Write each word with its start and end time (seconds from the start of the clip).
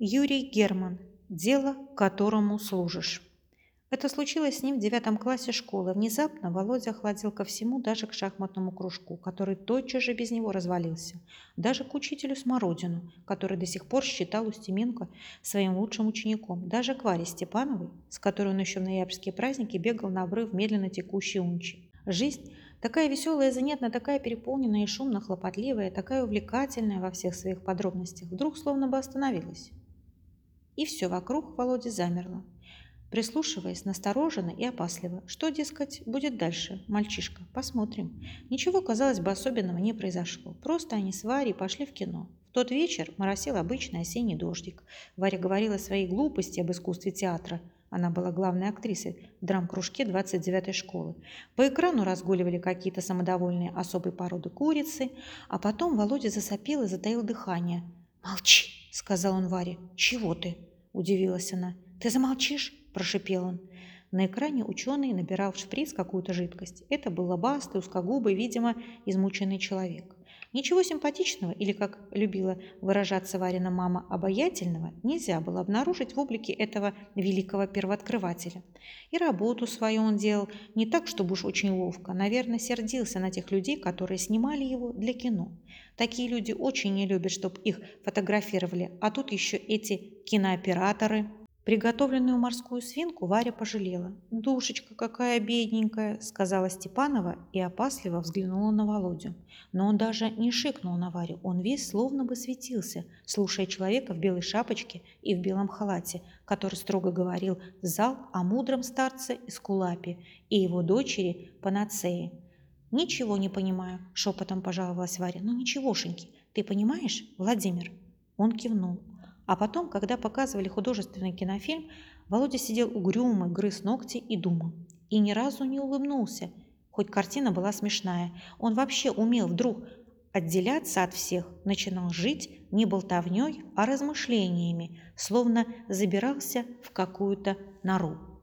Юрий 0.00 0.42
Герман. 0.42 1.00
Дело, 1.28 1.74
которому 1.96 2.60
служишь. 2.60 3.20
Это 3.90 4.08
случилось 4.08 4.58
с 4.58 4.62
ним 4.62 4.76
в 4.76 4.80
девятом 4.80 5.16
классе 5.16 5.50
школы. 5.50 5.92
Внезапно 5.92 6.52
Володя 6.52 6.90
охладил 6.90 7.32
ко 7.32 7.42
всему, 7.42 7.80
даже 7.80 8.06
к 8.06 8.12
шахматному 8.12 8.70
кружку, 8.70 9.16
который 9.16 9.56
тотчас 9.56 10.04
же 10.04 10.14
без 10.14 10.30
него 10.30 10.52
развалился. 10.52 11.16
Даже 11.56 11.82
к 11.82 11.94
учителю 11.94 12.36
Смородину, 12.36 13.10
который 13.24 13.58
до 13.58 13.66
сих 13.66 13.86
пор 13.86 14.04
считал 14.04 14.46
Устименко 14.46 15.08
своим 15.42 15.76
лучшим 15.76 16.06
учеником. 16.06 16.68
Даже 16.68 16.94
к 16.94 17.02
Варе 17.02 17.26
Степановой, 17.26 17.88
с 18.08 18.20
которой 18.20 18.50
он 18.50 18.58
еще 18.58 18.78
в 18.78 18.84
ноябрьские 18.84 19.32
праздники 19.32 19.78
бегал 19.78 20.10
на 20.10 20.22
обрыв 20.22 20.52
медленно 20.52 20.90
текущей 20.90 21.40
унчи. 21.40 21.90
Жизнь 22.06 22.52
Такая 22.80 23.08
веселая, 23.08 23.50
занятная, 23.50 23.90
такая 23.90 24.20
переполненная 24.20 24.84
и 24.84 24.86
шумно 24.86 25.20
хлопотливая, 25.20 25.90
такая 25.90 26.22
увлекательная 26.22 27.00
во 27.00 27.10
всех 27.10 27.34
своих 27.34 27.64
подробностях, 27.64 28.28
вдруг 28.28 28.56
словно 28.56 28.86
бы 28.86 28.96
остановилась. 28.96 29.72
И 30.78 30.84
все 30.84 31.08
вокруг 31.08 31.58
Володи 31.58 31.90
замерло, 31.90 32.44
прислушиваясь 33.10 33.84
настороженно 33.84 34.50
и 34.50 34.64
опасливо. 34.64 35.24
Что, 35.26 35.48
дескать, 35.48 36.02
будет 36.06 36.38
дальше, 36.38 36.84
мальчишка? 36.86 37.42
Посмотрим. 37.52 38.24
Ничего, 38.48 38.80
казалось 38.80 39.18
бы, 39.18 39.32
особенного 39.32 39.78
не 39.78 39.92
произошло. 39.92 40.54
Просто 40.62 40.94
они 40.94 41.12
с 41.12 41.24
Варей 41.24 41.52
пошли 41.52 41.84
в 41.84 41.92
кино. 41.92 42.30
В 42.50 42.52
тот 42.52 42.70
вечер 42.70 43.12
моросил 43.16 43.56
обычный 43.56 44.02
осенний 44.02 44.36
дождик. 44.36 44.84
Варя 45.16 45.36
говорила 45.36 45.78
своей 45.78 46.06
глупости 46.06 46.60
об 46.60 46.70
искусстве 46.70 47.10
театра– 47.10 47.60
она 47.90 48.10
была 48.10 48.32
главной 48.32 48.68
актрисой 48.68 49.30
в 49.40 49.46
драм-кружке 49.46 50.04
29-й 50.04 50.72
школы. 50.72 51.14
По 51.56 51.68
экрану 51.68 52.04
разгуливали 52.04 52.58
какие-то 52.58 53.00
самодовольные 53.00 53.72
особой 53.74 54.12
породы 54.12 54.50
курицы, 54.50 55.10
а 55.48 55.58
потом 55.58 55.96
Володя 55.96 56.28
засопил 56.28 56.82
и 56.82 56.86
затаил 56.86 57.22
дыхание. 57.22 57.82
«Молчи!»– 58.28 58.68
сказал 58.92 59.36
он 59.36 59.48
Варе. 59.48 59.78
«Чего 59.96 60.34
ты?»– 60.34 60.58
удивилась 60.92 61.52
она. 61.54 61.76
«Ты 61.98 62.10
замолчишь?»– 62.10 62.74
прошипел 62.92 63.44
он. 63.46 63.60
На 64.10 64.26
экране 64.26 64.64
ученый 64.64 65.14
набирал 65.14 65.52
в 65.52 65.56
шприц 65.56 65.94
какую-то 65.94 66.34
жидкость. 66.34 66.84
Это 66.90 67.08
был 67.10 67.24
лобастый, 67.24 67.80
узкогубый, 67.80 68.34
видимо, 68.34 68.74
измученный 69.06 69.58
человек. 69.58 70.14
Ничего 70.54 70.82
симпатичного 70.82 71.52
или, 71.52 71.72
как 71.72 71.98
любила 72.10 72.58
выражаться 72.80 73.38
Варина 73.38 73.70
мама, 73.70 74.06
обаятельного 74.08 74.94
нельзя 75.02 75.40
было 75.40 75.60
обнаружить 75.60 76.14
в 76.14 76.18
облике 76.18 76.54
этого 76.54 76.94
великого 77.14 77.66
первооткрывателя. 77.66 78.62
И 79.10 79.18
работу 79.18 79.66
свою 79.66 80.02
он 80.02 80.16
делал 80.16 80.48
не 80.74 80.86
так, 80.86 81.06
чтобы 81.06 81.34
уж 81.34 81.44
очень 81.44 81.70
ловко. 81.70 82.14
Наверное, 82.14 82.58
сердился 82.58 83.20
на 83.20 83.30
тех 83.30 83.50
людей, 83.50 83.78
которые 83.78 84.16
снимали 84.16 84.64
его 84.64 84.92
для 84.92 85.12
кино. 85.12 85.52
Такие 85.96 86.28
люди 86.28 86.52
очень 86.52 86.94
не 86.94 87.06
любят, 87.06 87.32
чтобы 87.32 87.60
их 87.60 87.80
фотографировали, 88.02 88.92
а 89.02 89.10
тут 89.10 89.32
еще 89.32 89.58
эти 89.58 89.96
кинооператоры– 90.24 91.30
Приготовленную 91.68 92.38
морскую 92.38 92.80
свинку 92.80 93.26
Варя 93.26 93.52
пожалела. 93.52 94.16
«Душечка 94.30 94.94
какая 94.94 95.38
бедненькая!»– 95.38 96.18
сказала 96.22 96.70
Степанова 96.70 97.36
и 97.52 97.60
опасливо 97.60 98.20
взглянула 98.20 98.70
на 98.70 98.86
Володю. 98.86 99.34
Но 99.72 99.86
он 99.86 99.98
даже 99.98 100.30
не 100.30 100.50
шикнул 100.50 100.96
на 100.96 101.10
Варю, 101.10 101.38
он 101.42 101.60
весь 101.60 101.86
словно 101.86 102.24
бы 102.24 102.36
светился, 102.36 103.04
слушая 103.26 103.66
человека 103.66 104.14
в 104.14 104.18
белой 104.18 104.40
шапочке 104.40 105.02
и 105.20 105.34
в 105.34 105.40
белом 105.40 105.68
халате, 105.68 106.22
который 106.46 106.76
строго 106.76 107.12
говорил 107.12 107.58
зал 107.82 108.16
о 108.32 108.44
мудром 108.44 108.82
старце 108.82 109.34
из 109.46 109.60
Кулапи 109.60 110.24
и 110.48 110.58
его 110.58 110.80
дочери 110.80 111.52
Панацеи. 111.60 112.32
«Ничего 112.90 113.36
не 113.36 113.50
понимаю»,– 113.50 113.98
шепотом 114.14 114.62
пожаловалась 114.62 115.18
Варя. 115.18 115.42
«Ну 115.42 115.54
ничегошеньки, 115.54 116.30
ты 116.54 116.64
понимаешь, 116.64 117.24
Владимир?» 117.36 117.92
Он 118.38 118.52
кивнул. 118.52 119.00
А 119.48 119.56
потом, 119.56 119.88
когда 119.88 120.18
показывали 120.18 120.68
художественный 120.68 121.32
кинофильм, 121.32 121.88
Володя 122.28 122.58
сидел 122.58 122.94
угрюмый, 122.94 123.48
грыз 123.48 123.82
ногти 123.82 124.18
и 124.18 124.36
думал. 124.36 124.74
И 125.08 125.18
ни 125.18 125.32
разу 125.32 125.64
не 125.64 125.80
улыбнулся, 125.80 126.50
хоть 126.90 127.10
картина 127.10 127.50
была 127.50 127.72
смешная. 127.72 128.30
Он 128.58 128.74
вообще 128.74 129.10
умел 129.10 129.48
вдруг 129.48 129.78
отделяться 130.34 131.02
от 131.02 131.14
всех, 131.14 131.46
начинал 131.64 132.10
жить 132.10 132.70
не 132.70 132.84
болтовней, 132.84 133.64
а 133.74 133.86
размышлениями, 133.86 135.00
словно 135.16 135.64
забирался 135.88 136.66
в 136.82 136.90
какую-то 136.90 137.56
нору. 137.82 138.37